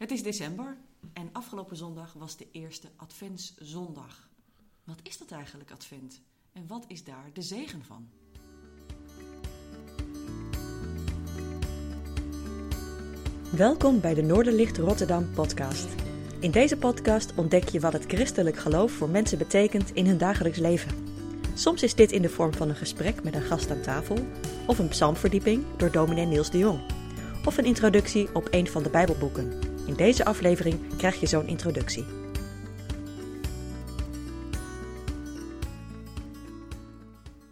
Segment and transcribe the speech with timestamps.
[0.00, 0.76] Het is december
[1.12, 4.28] en afgelopen zondag was de eerste Adventszondag.
[4.84, 6.20] Wat is dat eigenlijk, Advent?
[6.52, 8.08] En wat is daar de zegen van?
[13.56, 15.88] Welkom bij de Noorderlicht Rotterdam podcast.
[16.38, 20.58] In deze podcast ontdek je wat het christelijk geloof voor mensen betekent in hun dagelijks
[20.58, 20.94] leven.
[21.54, 24.18] Soms is dit in de vorm van een gesprek met een gast aan tafel,
[24.66, 26.80] of een psalmverdieping door dominee Niels de Jong,
[27.44, 29.69] of een introductie op een van de Bijbelboeken.
[29.86, 32.04] In deze aflevering krijg je zo'n introductie.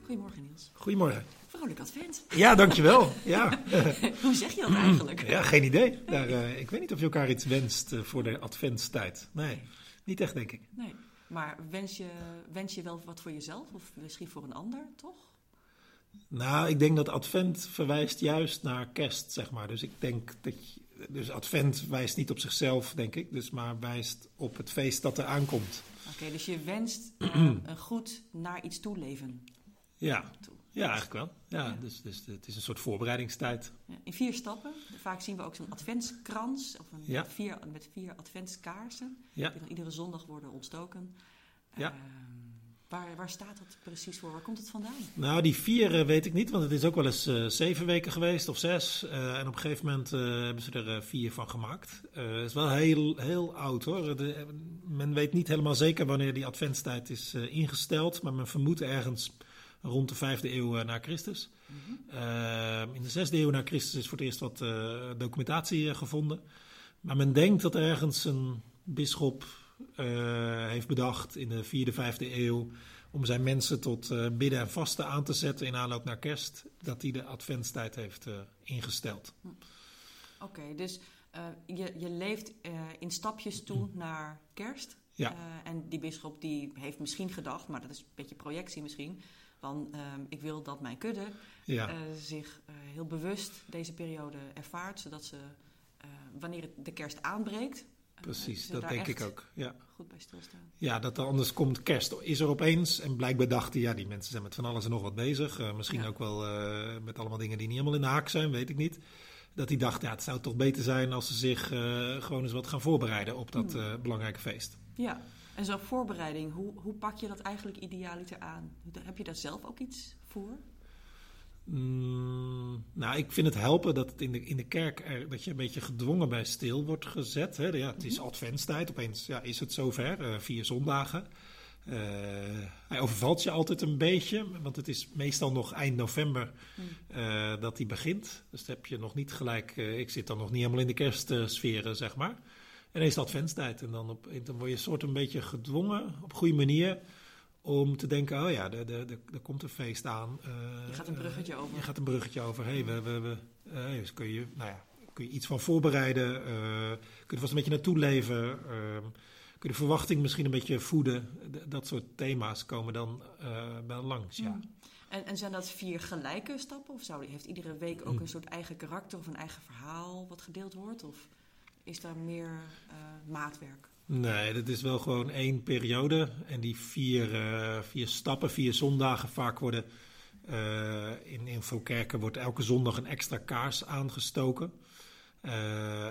[0.05, 0.71] Goedemorgen Niels.
[0.73, 1.25] Goedemorgen.
[1.47, 2.25] Vrolijk Advent.
[2.35, 3.13] Ja, dankjewel.
[3.25, 3.63] Ja,
[4.23, 5.29] Hoe zeg je dat eigenlijk?
[5.29, 6.05] ja geen idee.
[6.07, 9.29] Daar, eh, ik weet niet of je elkaar iets wenst eh, voor de adventstijd.
[9.33, 9.63] Nee,
[10.05, 10.61] niet echt, denk ik.
[10.71, 10.95] Nee,
[11.27, 12.07] maar wens je,
[12.53, 15.28] wens je wel wat voor jezelf of misschien voor een ander, toch?
[16.29, 19.69] Nou, ik denk dat advent verwijst juist naar kerst, zeg maar.
[19.69, 23.79] Dus ik denk dat je, dus advent wijst niet op zichzelf, denk ik, dus maar
[23.79, 25.83] wijst op het feest dat er aankomt.
[26.15, 29.45] Oké, dus je wenst eh, een goed naar iets toe leven.
[29.97, 30.55] Ja, toe.
[30.71, 31.33] ja eigenlijk wel.
[31.49, 31.77] Ja, Ja.
[31.81, 33.73] Dus, dus het is een soort voorbereidingstijd.
[33.87, 34.73] Ja, in vier stappen.
[35.01, 37.27] Vaak zien we ook zo'n adventskrans of een Ja.
[37.27, 39.17] vier, met vier adventskaarsen.
[39.35, 41.17] Die dan iedere zondag worden ontstoken.
[41.77, 41.91] Ja.
[41.91, 42.38] Ehm,
[42.89, 44.33] waar, waar staat dat precies voor?
[44.33, 44.93] Waar komt het vandaan?
[45.15, 47.87] Nou, die vier eh, weet ik niet, want het is ook wel eens eh, zeven
[47.87, 49.03] weken geweest of zes.
[49.05, 52.01] Eh, en op een gegeven moment hebben ze er vier van gemaakt.
[52.13, 54.17] Het is wel heel, heel oud hoor.
[54.17, 54.47] De-
[54.85, 59.37] men weet niet helemaal zeker wanneer die adventstijd is ingesteld, maar men vermoedt ergens
[59.83, 61.51] rond de vijfde eeuw na Christus.
[62.09, 64.59] Eh, in de zesde eeuw na Christus is voor het eerst wat
[65.19, 66.41] documentatie gevonden.
[67.01, 69.45] Maar men denkt dat ergens een bisschop
[70.71, 72.71] heeft bedacht in de vierde, vijfde eeuw
[73.11, 76.65] om zijn mensen tot eh, bidden en vasten aan te zetten in aanloop naar kerst,
[76.83, 79.35] dat hij de adventstijd heeft eh, ingesteld.
[80.41, 84.97] Oké, dus eh, je, je leeft eh, in stapjes toe naar kerst.
[85.13, 85.33] Ja.
[85.33, 89.23] Eh, en die bisschop die heeft misschien gedacht, maar dat is een beetje projectie misschien.
[89.59, 91.27] Van ehm, ik wil dat mijn kudde
[91.65, 95.37] Ja, eh, zich eh, heel bewust deze periode ervaart, zodat ze
[95.97, 96.09] eh,
[96.41, 97.85] wanneer de kerst aanbreekt.
[98.19, 99.45] Eh, precies, dat denk ik ook.
[99.55, 99.75] Ja.
[99.95, 100.61] Goed bij stilstaan.
[100.77, 104.31] ja, dat er anders komt kerst is er opeens en blijkbaar dachten, ja, die mensen
[104.31, 105.59] zijn met van alles en nog wat bezig.
[105.59, 106.07] Eh, misschien Ja.
[106.07, 108.77] ook wel eh, met allemaal dingen die niet helemaal in de haak zijn, weet ik
[108.77, 108.99] niet.
[109.55, 111.67] Dat hij dacht, ja, het zou toch beter zijn als ze zich
[112.25, 114.03] gewoon eens wat gaan voorbereiden op dat Hmm.
[114.03, 114.79] belangrijke feest.
[114.95, 115.21] Ja,
[115.55, 118.73] en zo'n voorbereiding, hoe, hoe pak je dat eigenlijk idealiter aan?
[119.03, 120.59] Heb je daar zelf ook iets voor?
[121.71, 125.45] Mm, nou, ik vind het helpen dat het in de, in de kerk er, dat
[125.45, 127.57] je een beetje gedwongen bij stil wordt gezet.
[127.57, 127.67] Hè.
[127.69, 131.27] Ja, het is adventstijd, opeens ja, is het zover, eh, vier zondagen.
[131.85, 131.97] Eh,
[132.89, 136.53] hij overvalt je altijd een beetje, want het is meestal nog eind november
[137.07, 138.45] eh, dat hij begint.
[138.51, 140.95] Dus dan heb je nog niet gelijk, ik zit dan nog niet helemaal in de
[140.95, 142.37] kerstsferen, zeg maar.
[142.93, 146.15] En dan is het adventstijd en dan, op, dan word je soort een beetje gedwongen,
[146.23, 146.99] op goede manier,
[147.61, 150.39] om te denken, oh ja, er, er, er, er komt een feest aan.
[150.43, 150.49] Eh,
[150.89, 151.77] Je gaat een bruggetje eh, over.
[151.77, 152.65] Je gaat een bruggetje over.
[152.65, 153.37] Hey, we, we, we,
[153.73, 156.43] eh, dus kun, je, nou ja, kun je iets van voorbereiden.
[157.27, 158.51] kun je vast een beetje naartoe leven.
[158.51, 158.97] eh,
[159.59, 161.29] kun je de verwachting misschien een beetje voeden.
[161.51, 163.23] D- dat soort thema's komen dan
[163.87, 164.49] wel langs, ja.
[164.49, 164.61] Mm.
[165.09, 166.95] En, en zijn dat vier gelijke stappen?
[166.95, 168.21] Of zou, heeft iedere week ook Mm.
[168.21, 171.05] een soort eigen karakter of een eigen verhaal wat gedeeld wordt?
[171.05, 171.29] Of
[171.83, 172.51] is daar meer
[173.27, 173.89] maatwerk?
[174.11, 176.29] Nee, dat is wel gewoon één periode.
[176.47, 179.85] En die vier, eh, vier stappen, vier zondagen vaak worden...
[180.47, 184.73] eh, in, in kerken wordt elke zondag een extra kaars aangestoken.
[185.41, 186.07] Eh,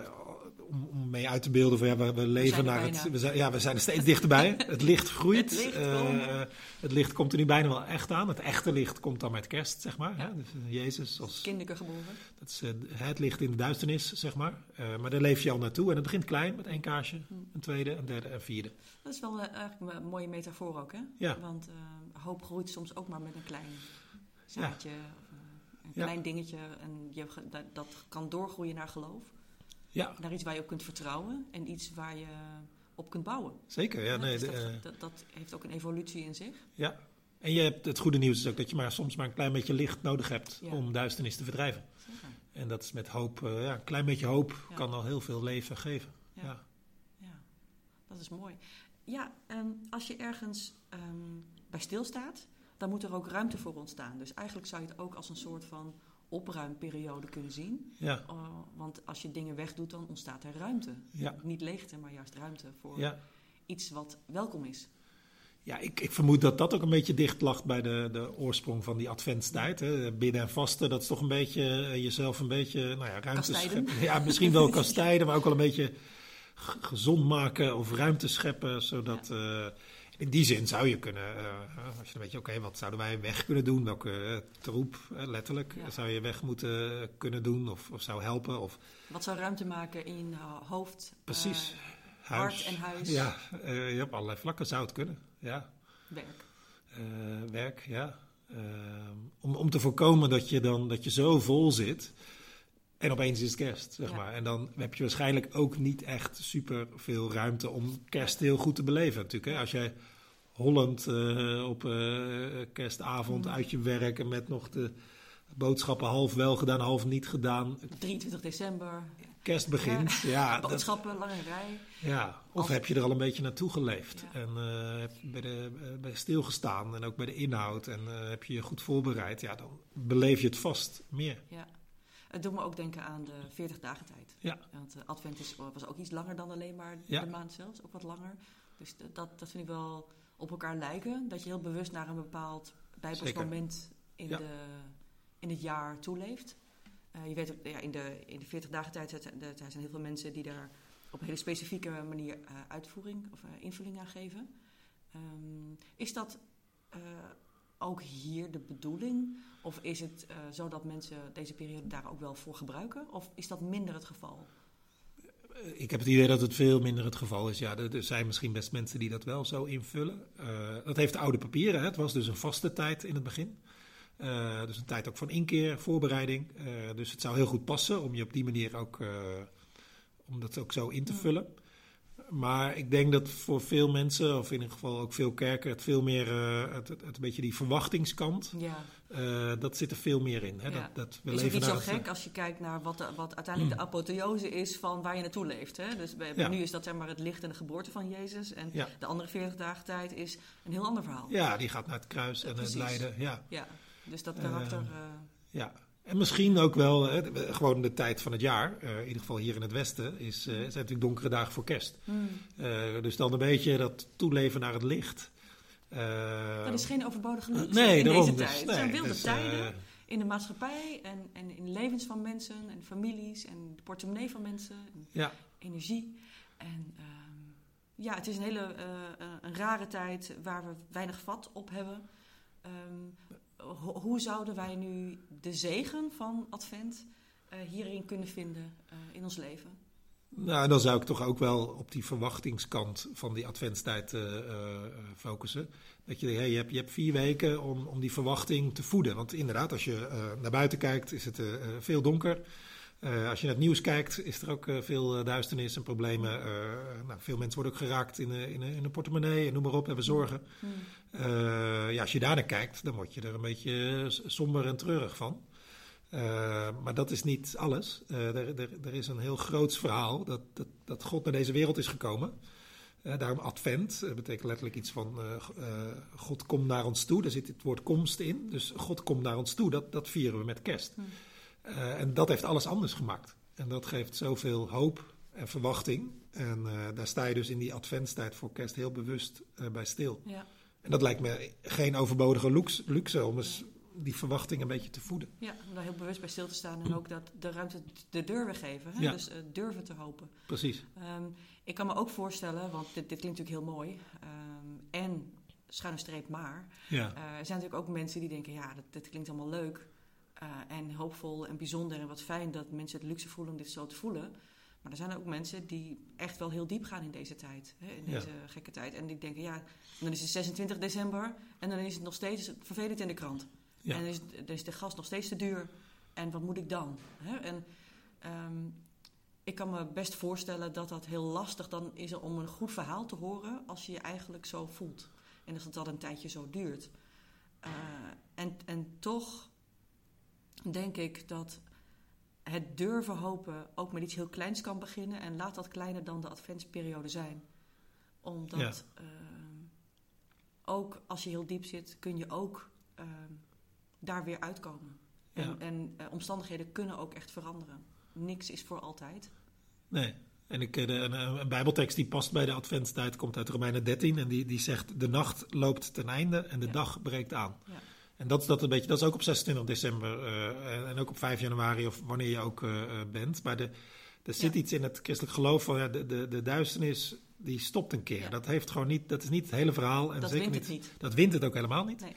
[0.69, 2.97] om, om mee uit te beelden van ja, we, we leven naar bijna.
[2.97, 3.11] het.
[3.11, 4.55] We zijn, ja, we zijn er steeds dichterbij.
[4.67, 5.49] Het licht groeit.
[5.49, 6.47] Het licht Eh, komt.
[6.79, 8.27] het licht komt er nu bijna wel echt aan.
[8.27, 10.17] Het echte licht komt dan met kerst, zeg maar.
[10.17, 10.27] Ja.
[10.27, 10.35] Hè?
[10.35, 12.03] Dus eh, Jezus als Kinderen geboren?
[12.39, 12.61] dat is
[12.93, 14.53] het licht in de duisternis, zeg maar.
[14.99, 15.89] Maar daar leef je al naartoe.
[15.89, 17.49] En het begint klein met één kaarsje, Hmm.
[17.53, 18.71] een tweede, een derde en vierde.
[19.03, 20.99] Dat is wel eigenlijk een mooie metafoor ook, hè?
[21.17, 21.37] Ja.
[21.39, 21.69] Want
[22.13, 23.65] hoop groeit soms ook maar met een klein
[24.45, 24.95] zaadje, eh,
[25.87, 26.03] een Ja.
[26.03, 26.57] klein dingetje.
[26.81, 29.23] En je, dat, dat kan doorgroeien naar geloof.
[29.87, 32.25] Ja, Naar iets waar je op kunt vertrouwen en iets waar je
[32.95, 33.53] op kunt bouwen.
[33.65, 34.03] zeker.
[34.03, 36.55] Ja, nee, dus dat, eh, dat, dat heeft ook een evolutie in zich.
[36.73, 36.99] ja.
[37.39, 39.51] En je hebt, het goede nieuws is ook dat je maar soms maar een klein
[39.53, 40.71] beetje licht nodig hebt Ja.
[40.71, 41.83] om duisternis te verdrijven.
[41.97, 42.27] Zeker.
[42.51, 45.43] En dat is met hoop, eh, ja, een klein beetje hoop kan al heel veel
[45.43, 46.11] leven geven.
[46.33, 46.63] Ja.
[47.17, 47.41] Ja.
[48.07, 48.55] Dat is mooi.
[49.03, 51.01] Ja, ehm, als je ergens ehm,
[51.69, 54.17] bij stilstaat, dan moet er ook ruimte voor ontstaan.
[54.17, 55.93] Dus eigenlijk zou je het ook als een soort van
[56.29, 57.93] opruimperiode kunnen zien.
[57.97, 60.93] Ja, Uh, want als je dingen wegdoet, dan ontstaat er ruimte.
[61.11, 63.19] ja, Niet leegte, maar juist ruimte voor ja.
[63.65, 64.89] iets wat welkom is.
[65.63, 68.83] Ja, ik, ik vermoed dat dat ook een beetje dicht lag bij de, de oorsprong
[68.83, 69.79] van die adventstijd.
[69.79, 70.11] Hè.
[70.11, 73.53] Bidden en vasten, dat is toch een beetje eh, jezelf een beetje nou ja, ruimte
[73.53, 73.99] scheppen.
[74.01, 75.93] Ja, misschien wel kastijden, maar ook wel een beetje
[76.81, 79.29] gezond maken of ruimte scheppen, zodat...
[79.29, 79.65] eh,
[80.17, 83.21] in die zin zou je kunnen, eh, als je dan weet oké, wat zouden wij
[83.21, 83.83] weg kunnen doen?
[83.83, 85.89] Welke eh, troep, eh, letterlijk, Ja.
[85.89, 88.59] zou je weg moeten kunnen doen of, of zou helpen?
[88.59, 88.77] Of
[89.07, 90.35] Wat zou ruimte maken in je
[90.67, 91.13] hoofd?
[91.23, 91.73] precies,
[92.23, 93.09] eh, hart en huis.
[93.09, 95.69] Ja, eh, je hebt allerlei vlakken, zou het kunnen, ja.
[96.07, 96.45] werk.
[96.93, 97.01] Eh,
[97.51, 98.17] werk, ja.
[98.47, 98.57] Eh,
[99.39, 102.13] om, om te voorkomen dat je dan dat je zo vol zit
[102.97, 104.15] en opeens is het kerst, zeg Ja.
[104.15, 104.33] maar.
[104.33, 108.75] En dan heb je waarschijnlijk ook niet echt super veel ruimte om kerst heel goed
[108.75, 109.51] te beleven natuurlijk.
[109.53, 109.59] Hè?
[109.59, 109.93] Als jij
[110.51, 112.25] hollend eh, op eh,
[112.73, 113.51] kerstavond Mm.
[113.51, 114.91] uit je werk en met nog de
[115.53, 117.77] boodschappen half wel gedaan, half niet gedaan.
[117.99, 119.03] 23 december,
[119.41, 120.59] Kerst begint, ja.
[120.59, 121.79] dat- boodschappen, lange rij.
[122.11, 124.39] ja, of Als- heb je er al een beetje naartoe geleefd Ja.
[124.39, 124.55] en
[124.99, 125.71] heb je bij, de,
[126.01, 127.99] bij stilgestaan en ook bij de inhoud en
[128.29, 131.41] heb je je goed voorbereid, ja, dan beleef je het vast meer.
[131.49, 131.67] Ja.
[132.37, 134.35] Het doet me ook denken aan de 40 dagen tijd.
[134.39, 134.57] Ja.
[134.71, 137.21] Want uh, Advent is, was ook iets langer dan alleen maar Ja.
[137.23, 138.35] de maand zelfs, ook wat langer.
[138.77, 141.27] Dus dat, dat vind ik wel op elkaar lijken.
[141.27, 143.43] Dat je heel bewust naar een bepaald bijbels Zeker.
[143.43, 144.37] moment in, Ja.
[144.37, 144.65] de,
[145.39, 146.55] in het jaar toeleeft.
[147.11, 149.71] Eh, je weet ook, ja, in, de, in de 40 dagen tijd zijn er zijn
[149.79, 150.69] heel veel mensen die daar
[151.11, 154.49] op een hele specifieke manier eh, uitvoering of invulling aan geven.
[155.11, 156.39] Ehm, is dat
[157.77, 159.37] ook hier de bedoeling?
[159.61, 163.07] Of is het eh, zo dat mensen deze periode daar ook wel voor gebruiken?
[163.11, 164.47] Of is dat minder het geval?
[165.53, 167.59] Eh, Ik heb het idee dat het veel minder het geval is.
[167.59, 170.27] Ja, er, zijn misschien best mensen die dat wel zo invullen.
[170.35, 171.79] Eh, dat heeft oude papieren.
[171.79, 171.85] Hè?
[171.85, 173.59] Het was dus een vaste tijd in het begin.
[174.65, 176.51] Dus een tijd ook van inkeer, voorbereiding.
[176.95, 178.99] Dus het zou heel goed passen om je op die manier ook,
[180.25, 181.45] om dat ook zo in te Ja.
[182.29, 185.81] Maar ik denk dat voor veel mensen, of in ieder geval ook veel kerken, het
[185.81, 188.83] veel meer, eh, het, het, het een beetje die verwachtingskant, Ja.
[189.07, 190.59] eh, dat zit er veel meer in.
[190.59, 190.67] Hè?
[190.67, 190.73] Ja.
[190.73, 193.09] Dat, dat we is leven niet zo het- gek als je kijkt naar wat, de-
[193.15, 195.77] wat uiteindelijk de apotheose is van waar je naartoe leeft.
[195.77, 195.95] Hè?
[195.95, 196.47] Dus bij, Ja.
[196.47, 198.53] nu is dat zeg maar het licht en de geboorte van Jezus.
[198.53, 201.25] En de andere 40 dagen tijd is een heel ander verhaal.
[201.29, 203.13] Ja, die gaat naar het kruis en het lijden.
[203.17, 203.43] Ja.
[203.47, 203.67] Ja,
[204.03, 204.77] dus dat karakter.
[204.77, 205.03] Eh, eh,
[205.51, 205.71] Ja,
[206.07, 208.77] en misschien ook wel hè, gewoon de tijd van het jaar.
[208.79, 211.63] eh, in ieder geval hier in het Westen is, eh, zijn natuurlijk donkere dagen voor
[211.63, 211.97] kerst.
[212.03, 212.29] hmm.
[212.57, 215.31] Eh, dus dan een beetje dat toeleven naar het licht.
[216.65, 218.65] Dat is geen overbodige luxe nee, in daarom deze dus, tijd.
[218.65, 219.73] Het zijn wilde dus, tijden
[220.05, 224.31] in de maatschappij en, en in de levens van mensen en families en de portemonnee
[224.31, 224.75] van mensen.
[224.93, 226.19] En ja, energie.
[226.57, 227.35] En ehm,
[227.95, 228.75] ja, het is een hele
[229.41, 232.09] een rare tijd waar we weinig vat op hebben.
[232.61, 237.05] Ehm, ho- hoe zouden wij nu de zegen van Advent
[237.49, 239.69] eh, hierin kunnen vinden eh, in ons leven?
[240.29, 244.83] nou, dan zou ik toch ook wel op die verwachtingskant van die adventstijd eh,
[245.15, 245.69] focussen.
[246.05, 249.15] Dat je, hey, je, hebt, je hebt vier weken om, om die verwachting te voeden.
[249.15, 251.41] Want inderdaad, als je naar buiten kijkt, is het
[251.79, 252.41] veel donker.
[252.99, 255.83] Eh, als je naar het nieuws kijkt, is er ook eh, veel eh, duisternis en
[255.83, 256.39] problemen.
[257.07, 260.03] Nou, veel mensen worden ook geraakt in, de- in, portemonnee en noem maar op, hebben
[260.05, 260.41] zorgen.
[260.59, 260.71] Hmm.
[261.11, 264.77] Eh, ja, als je daar naar kijkt, dan word je er een beetje somber en
[264.77, 265.41] treurig van.
[266.83, 268.01] Maar dat is niet alles.
[268.07, 271.77] Er, er, er is een heel groots verhaal dat, dat, dat God naar deze wereld
[271.77, 272.33] is gekomen.
[273.01, 275.19] Daarom advent betekent letterlijk iets van
[276.15, 277.21] God komt naar ons toe.
[277.21, 278.47] Daar zit het woord komst in.
[278.49, 279.69] Dus God komt naar ons toe.
[279.69, 280.93] Dat, dat vieren we met kerst.
[281.67, 283.35] Eh, en dat heeft alles anders gemaakt.
[283.55, 286.11] En dat geeft zoveel hoop en verwachting.
[286.31, 289.85] En eh, daar sta je dus in die adventstijd voor kerst heel bewust eh, bij
[289.85, 290.21] stil.
[290.25, 290.45] Ja,
[290.81, 295.01] En dat lijkt me geen overbodige luxe, luxe om eens die verwachting een beetje te
[295.01, 295.29] voeden.
[295.37, 298.23] ja, om daar heel bewust bij stil te staan en ook dat de ruimte de
[298.23, 298.91] deur weer geven.
[298.93, 299.01] Hè?
[299.01, 299.11] Ja.
[299.11, 300.29] Dus durven te hopen.
[300.45, 300.85] Precies.
[300.97, 301.23] Ehm,
[301.63, 303.97] ik kan me ook voorstellen, want dit, dit klinkt natuurlijk heel mooi.
[304.21, 305.31] ehm, en
[305.67, 306.67] schuine streep maar.
[306.89, 307.05] Ja.
[307.15, 309.87] Er zijn natuurlijk ook mensen die denken, ja, dat, dit klinkt allemaal leuk
[310.39, 313.69] eh, en hoopvol en bijzonder en wat fijn dat mensen het luxe voelen om dit
[313.71, 314.31] zo te voelen.
[314.81, 317.91] Maar er zijn ook mensen die echt wel heel diep gaan in deze tijd, hè,
[317.91, 318.11] in Ja.
[318.11, 318.93] deze gekke tijd.
[318.93, 319.63] En die denken, ja,
[319.99, 323.47] dan is het 26 december en dan is het nog steeds vervelend in de krant.
[323.81, 323.93] Ja.
[323.95, 325.69] En dan is, dan is de gas nog steeds te duur.
[326.13, 326.97] En wat moet ik dan?
[327.17, 327.37] Hè?
[327.37, 327.65] En
[328.19, 328.69] ehm,
[329.43, 333.05] ik kan me best voorstellen dat dat heel lastig dan is om een goed verhaal
[333.05, 335.09] te horen als je je eigenlijk zo voelt.
[335.43, 336.89] En dat het dan een tijdje zo duurt.
[337.59, 337.71] Eh,
[338.35, 339.49] en, en toch
[340.71, 341.59] denk ik dat
[342.43, 345.21] het durven hopen ook met iets heel kleins kan beginnen.
[345.21, 347.43] En laat dat kleiner dan de adventsperiode zijn.
[348.21, 349.05] Omdat ehm,
[350.65, 353.31] ook als je heel diep zit, kun je ook ehm,
[353.99, 354.99] daar weer uitkomen.
[355.33, 355.55] En, Ja.
[355.57, 357.85] en eh, omstandigheden kunnen ook echt veranderen.
[358.13, 359.31] Niks is voor altijd.
[359.87, 360.13] Nee.
[360.47, 363.83] En ik, eh, de, een, een bijbeltekst die past bij de adventstijd komt uit Romeinen
[363.83, 364.17] 13.
[364.17, 366.71] En die, die zegt, de nacht loopt ten einde en de Ja.
[366.71, 367.57] dag breekt aan.
[367.65, 367.73] Ja.
[368.17, 370.99] En dat is, dat, een beetje, dat is ook op 26 december eh, en, en
[370.99, 373.43] ook op 5 januari of wanneer je ook eh, eh, bent.
[373.43, 373.69] Maar de,
[374.23, 374.59] Er zit Ja.
[374.59, 378.19] iets in het christelijk geloof van ja, de, de, de duisternis die stopt een keer.
[378.19, 378.29] Ja.
[378.29, 380.13] Dat heeft gewoon niet, dat is niet het hele verhaal.
[380.13, 380.91] En Dat zeker wint het niet, niet.
[380.97, 381.99] Dat wint het ook helemaal niet.
[382.01, 382.13] Nee.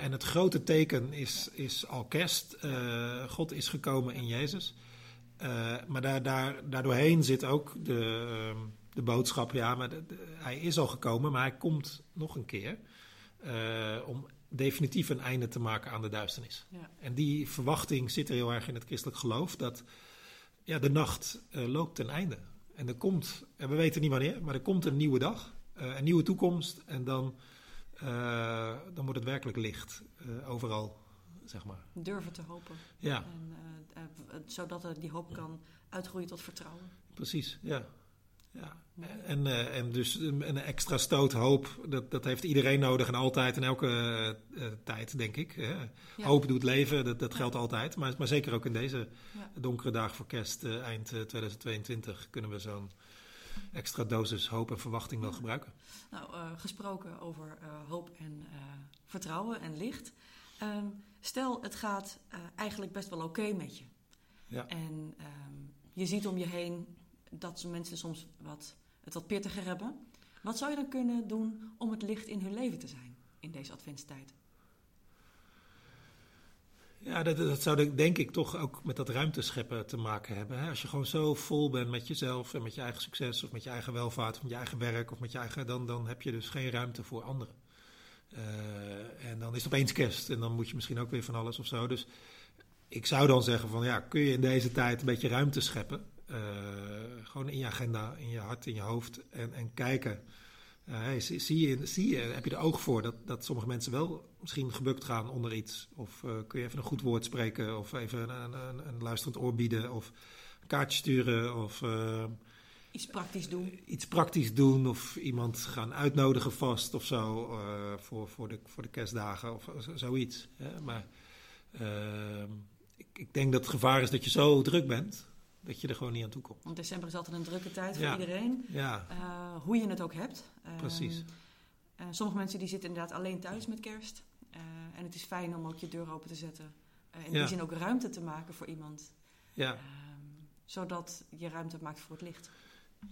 [0.00, 2.56] En het grote teken is, is al kerst.
[3.28, 4.74] God is gekomen in Jezus.
[5.86, 8.56] Maar daar, daar, daardoorheen zit ook de, ehm,
[8.92, 12.44] de boodschap, ja, maar de- de- hij is al gekomen, maar hij komt nog een
[12.44, 12.78] keer.
[14.06, 16.66] om definitief een einde te maken aan de duisternis.
[16.68, 16.90] Ja.
[17.00, 19.82] En die verwachting zit er heel erg in het christelijk geloof, dat
[20.62, 22.38] ja, de nacht eh, loopt ten einde.
[22.74, 25.96] En er komt, en we weten niet wanneer, maar er komt een nieuwe dag, eh,
[25.96, 26.82] een nieuwe toekomst.
[26.86, 27.34] En dan,
[27.94, 30.02] eh, dan wordt het werkelijk licht,
[30.46, 30.98] overal,
[31.44, 31.84] zeg maar.
[31.92, 32.76] Durven te hopen.
[32.98, 33.24] Ja,
[33.92, 36.90] En, zodat er die hoop kan uitgroeien tot vertrouwen.
[37.14, 37.86] precies, ja.
[38.50, 38.76] Ja.
[39.22, 43.56] En, eh, en dus een, extra stoot hoop, dat, dat heeft iedereen nodig en altijd
[43.56, 44.28] in elke eh,
[44.66, 45.52] eh, tijd, denk ik.
[45.52, 45.74] Hè.
[46.16, 46.24] Ja.
[46.26, 47.96] Hoop doet leven, dat, dat geldt altijd.
[47.96, 49.08] Maar, maar zeker ook in deze
[49.54, 52.90] donkere dagen voor kerst, eind eh, 2022, kunnen we zo'n
[53.72, 55.72] extra dosis hoop en verwachting wel gebruiken.
[56.10, 58.46] Nou, gesproken over hoop en
[59.06, 60.12] vertrouwen en licht.
[60.58, 60.86] Ehm,
[61.20, 62.18] stel, het gaat
[62.54, 63.84] eigenlijk best wel oké met je.
[64.46, 64.66] Ja.
[64.68, 65.54] En ehm,
[65.92, 66.86] je ziet om je heen
[67.30, 70.06] dat mensen soms wat, het wat pittiger hebben.
[70.42, 73.50] Wat zou je dan kunnen doen om het licht in hun leven te zijn in
[73.50, 74.34] deze adventstijd?
[76.98, 80.58] Ja, dat, dat zou de- denk ik toch ook met dat ruimtescheppen te maken hebben.
[80.58, 80.68] Hè?
[80.68, 83.62] Als je gewoon zo vol bent met jezelf en met je eigen succes of met
[83.62, 86.22] je eigen welvaart of met je eigen werk of met je eigen, dan, dan heb
[86.22, 87.54] je dus geen ruimte voor anderen.
[88.28, 91.34] Eh, en dan is het opeens kerst en dan moet je misschien ook weer van
[91.34, 91.86] alles of zo.
[91.86, 92.06] Dus
[92.88, 96.04] ik zou dan zeggen van ja, kun je in deze tijd een beetje ruimte scheppen?
[96.28, 96.36] Eh,
[97.22, 100.22] gewoon in je agenda, in je hart, in je hoofd en, en kijken.
[100.84, 103.66] Eh, hey, zie, zie je, zie je, heb je er oog voor dat, dat sommige
[103.68, 105.88] mensen wel misschien gebukt gaan onder iets?
[105.94, 107.78] Of eh, kun je even een goed woord spreken?
[107.78, 109.92] Of even een, een, een luisterend oor bieden?
[109.92, 110.12] Of
[110.60, 111.56] een kaartje sturen?
[111.56, 111.82] Of
[112.90, 113.78] Iets praktisch doen.
[113.84, 114.86] iets praktisch doen?
[114.88, 117.48] Of iemand gaan uitnodigen vast of zo
[118.00, 119.54] voor, voor, de, voor de kerstdagen?
[119.54, 120.48] Of zo- zoiets.
[120.56, 120.80] Hè?
[120.80, 121.06] Maar
[121.72, 122.48] ehm,
[122.96, 125.26] ik, ik denk dat het gevaar is dat je zo druk bent
[125.60, 126.64] dat je er gewoon niet aan toe komt.
[126.64, 128.18] Want december is altijd een drukke tijd voor Ja.
[128.18, 128.64] iedereen.
[128.68, 130.44] Ja, Eh, hoe je het ook hebt.
[130.64, 131.24] Ehm, Precies.
[131.96, 134.22] eh, sommige mensen die zitten inderdaad alleen thuis met kerst.
[134.50, 134.60] Eh,
[134.94, 136.72] en het is fijn om ook je deur open te zetten.
[137.10, 137.38] Eh, in Ja.
[137.38, 139.12] die zin ook ruimte te maken voor iemand.
[139.52, 139.72] ja.
[139.74, 139.80] Ehm,
[140.64, 142.50] zodat je ruimte maakt voor het licht.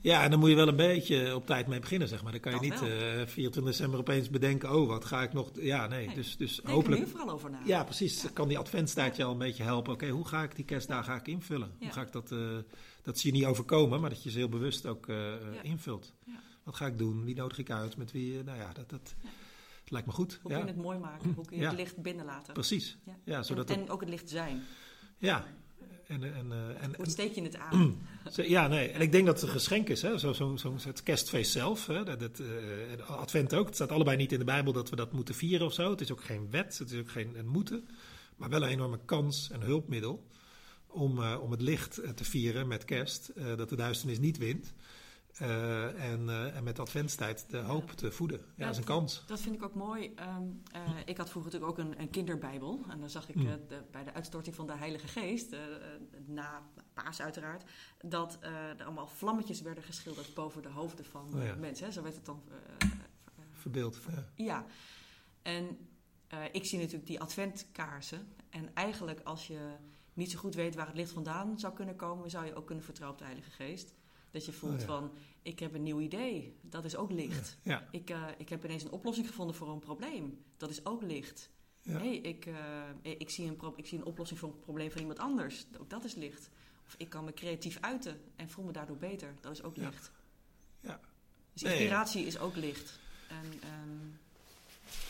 [0.01, 2.33] Ja, en dan moet je wel een beetje op tijd mee beginnen, zeg maar.
[2.33, 2.99] Dan kan je Dat niet wel.
[2.99, 5.51] eh 24 december opeens bedenken, oh, wat ga ik nog...
[5.55, 6.15] Ja, nee, Nee.
[6.15, 7.01] dus, dus Denk hopelijk...
[7.01, 7.61] er nu vooral over na.
[7.65, 8.33] Ja, precies.
[8.33, 9.93] Kan die adventstijd je al een beetje helpen.
[9.93, 11.71] Oké, hoe ga ik die kerstdagen ga ik invullen?
[11.79, 11.85] Ja.
[11.85, 12.33] Hoe ga ik dat...
[12.33, 12.39] eh,
[13.03, 15.17] dat ze je niet overkomen, maar dat je ze heel bewust ook eh,
[15.55, 15.63] Ja.
[15.63, 16.13] invult.
[16.63, 17.25] Wat ga ik doen?
[17.25, 17.97] Wie nodig ik uit?
[17.97, 18.43] Met wie?
[18.45, 19.15] Nou ja, dat, dat,
[19.89, 20.39] lijkt me goed.
[20.43, 21.33] Hoe ja, kun je het mooi maken?
[21.35, 22.53] Hoe kun je het licht binnenlaten?
[22.53, 22.99] precies.
[23.05, 23.17] Ja.
[23.25, 24.63] Ja, zodat en, het, en ook het licht zijn.
[25.19, 25.45] ja.
[26.07, 27.97] En, en, eh, en, Hoe steek je het aan?
[28.35, 28.89] Ja, nee.
[28.89, 30.03] En ik denk dat het een geschenk is.
[30.03, 30.19] Hè?
[30.19, 31.87] Zo, zo, zo, het kerstfeest zelf.
[31.87, 32.05] Hè?
[32.05, 33.67] Dat, dat, eh, en Advent ook.
[33.67, 35.91] Het staat allebei niet in de Bijbel dat we dat moeten vieren of zo.
[35.91, 36.79] Het is ook geen wet.
[36.79, 37.89] Het is ook geen een moeten.
[38.37, 40.27] Maar wel een enorme kans, een hulpmiddel.
[40.87, 43.29] Om, eh, om het licht eh, te vieren met kerst.
[43.29, 44.73] eh, dat de duisternis niet wint.
[45.39, 48.41] Eh, en, eh, en met adventstijd de hoop te voeden.
[48.55, 49.25] Ja, dat is een kans.
[49.27, 50.13] Dat vind ik ook mooi.
[50.15, 52.85] Ehm, eh, ik had vroeger natuurlijk ook een, een kinderbijbel.
[52.89, 53.45] En dan zag ik Hmm.
[53.69, 55.57] de- bij de uitstorting van de Heilige Geest,
[56.27, 56.63] na
[56.95, 57.65] paas uiteraard,
[58.01, 61.55] dat er allemaal vlammetjes werden geschilderd boven de hoofden van Oh ja.
[61.55, 61.87] mensen.
[61.87, 61.93] Hè.
[61.93, 62.43] Zo werd het dan.
[63.53, 63.99] Verbeeld.
[64.35, 64.45] Ja.
[64.45, 64.67] ja.
[65.43, 65.79] En
[66.53, 68.29] ik zie natuurlijk die adventkaarsen.
[68.51, 69.75] En eigenlijk als je
[70.13, 72.85] niet zo goed weet waar het licht vandaan zou kunnen komen, zou je ook kunnen
[72.85, 73.95] vertrouwen op de Heilige Geest.
[74.37, 74.87] Dat je voelt Oh ja.
[74.87, 75.11] van,
[75.43, 76.57] ik heb een nieuw idee.
[76.61, 77.57] Dat is ook licht.
[77.63, 77.89] Ja.
[77.91, 80.45] Ik, eh, ik heb ineens een oplossing gevonden voor een probleem.
[80.57, 81.51] Dat is ook licht.
[81.83, 85.01] Hey, ik, eh, ik, zie een pro- ik zie een oplossing voor een probleem van
[85.01, 85.67] iemand anders.
[85.79, 86.51] Ook dat is licht.
[86.87, 89.35] Of ik kan me creatief uiten en voel me daardoor beter.
[89.41, 90.11] Dat is ook licht.
[90.81, 91.01] Ja.
[91.53, 91.73] Dus Nee.
[91.73, 92.99] inspiratie is ook licht.
[93.29, 93.61] En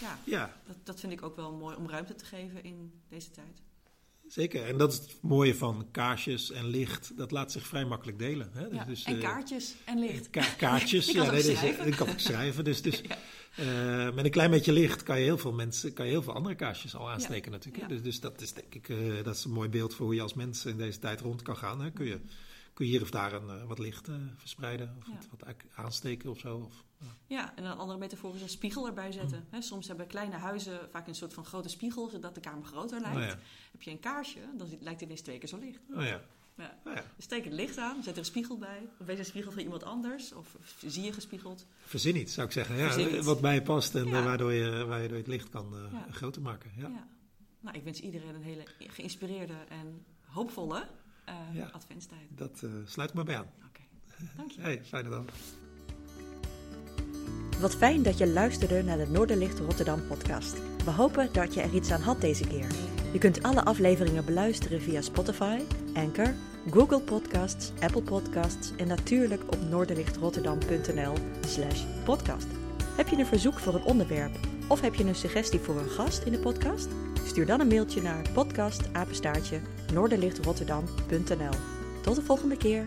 [0.01, 3.31] ja, ja, dat, dat vind ik ook wel mooi om ruimte te geven in deze
[3.31, 3.63] tijd.
[4.29, 4.65] Zeker.
[4.67, 7.13] En dat is het mooie van kaarsjes en licht.
[7.17, 8.51] Dat laat zich vrij makkelijk delen.
[8.53, 8.69] Hè?
[8.69, 10.31] Dus, Ja, dus, en eh, kaartjes en licht.
[10.31, 12.65] Ka- kaartjes, ja, nee, dus, ik kan ook schrijven.
[12.65, 13.01] Dus, dus
[13.57, 14.07] Ja.
[14.09, 16.33] eh, met een klein beetje licht kan je heel veel mensen, kan je heel veel
[16.35, 17.89] andere kaarsjes al aansteken natuurlijk.
[17.89, 20.23] Dus, dus dat is denk ik, eh, dat is een mooi beeld voor hoe je
[20.23, 21.81] als mens in deze tijd rond kan gaan.
[21.81, 21.91] Hè.
[21.91, 22.19] Kun, je,
[22.77, 25.19] kun je hier of daar een, eh, wat licht eh, verspreiden of Ja.
[25.39, 26.57] wat, aansteken of zo.
[26.57, 27.07] Of, ja.
[27.27, 29.47] Ja, en een andere metafoor is een spiegel erbij zetten.
[29.51, 33.01] Hè, soms hebben kleine huizen vaak een soort van grote spiegel, zodat de kamer groter
[33.01, 33.17] lijkt.
[33.35, 33.41] Oh.
[33.73, 35.81] Heb je een kaarsje, dan lijkt het ineens twee keer zo licht.
[35.95, 36.21] Oh ja.
[36.57, 36.79] Ja.
[36.85, 37.05] Oh ja.
[37.17, 38.89] Dus steek het licht aan, zet er een spiegel bij.
[39.01, 40.33] Of wees een spiegel van iemand anders.
[40.33, 40.57] Of
[40.87, 41.67] zie je gespiegeld.
[41.85, 42.77] Verzin iets, zou ik zeggen.
[42.77, 43.27] Ja, iets.
[43.27, 44.19] wat bij je past en Ja.
[44.19, 46.71] eh, waardoor, je, waardoor je het licht kan eh, groter maken.
[46.77, 46.89] Ja.
[46.89, 47.09] Ja.
[47.61, 50.87] Nou, ik wens iedereen een hele geïnspireerde en hoopvolle eh,
[51.53, 51.71] Ja.
[51.73, 52.21] adventstijd.
[52.29, 53.47] Dat eh, sluit ik maar bij aan.
[53.69, 53.81] Oké,
[54.37, 54.61] dank je.
[54.61, 55.25] Hey, fijne dag.
[57.61, 60.57] Wat fijn dat je luisterde naar de Noorderlicht Rotterdam podcast.
[60.85, 62.67] We hopen dat je er iets aan had deze keer.
[63.13, 65.61] Je kunt alle afleveringen beluisteren via Spotify,
[65.95, 66.35] Anchor,
[66.71, 71.15] Google Podcasts, Apple Podcasts en natuurlijk op noorderlichtrotterdam.nl
[71.47, 72.47] slash podcast.
[72.97, 76.23] Heb je een verzoek voor een onderwerp of heb je een suggestie voor een gast
[76.23, 76.89] in de podcast?
[77.27, 79.61] Stuur dan een mailtje naar podcastapenstaartje
[79.93, 81.59] noorderlichtrotterdam.nl.
[82.03, 82.87] Tot de volgende keer.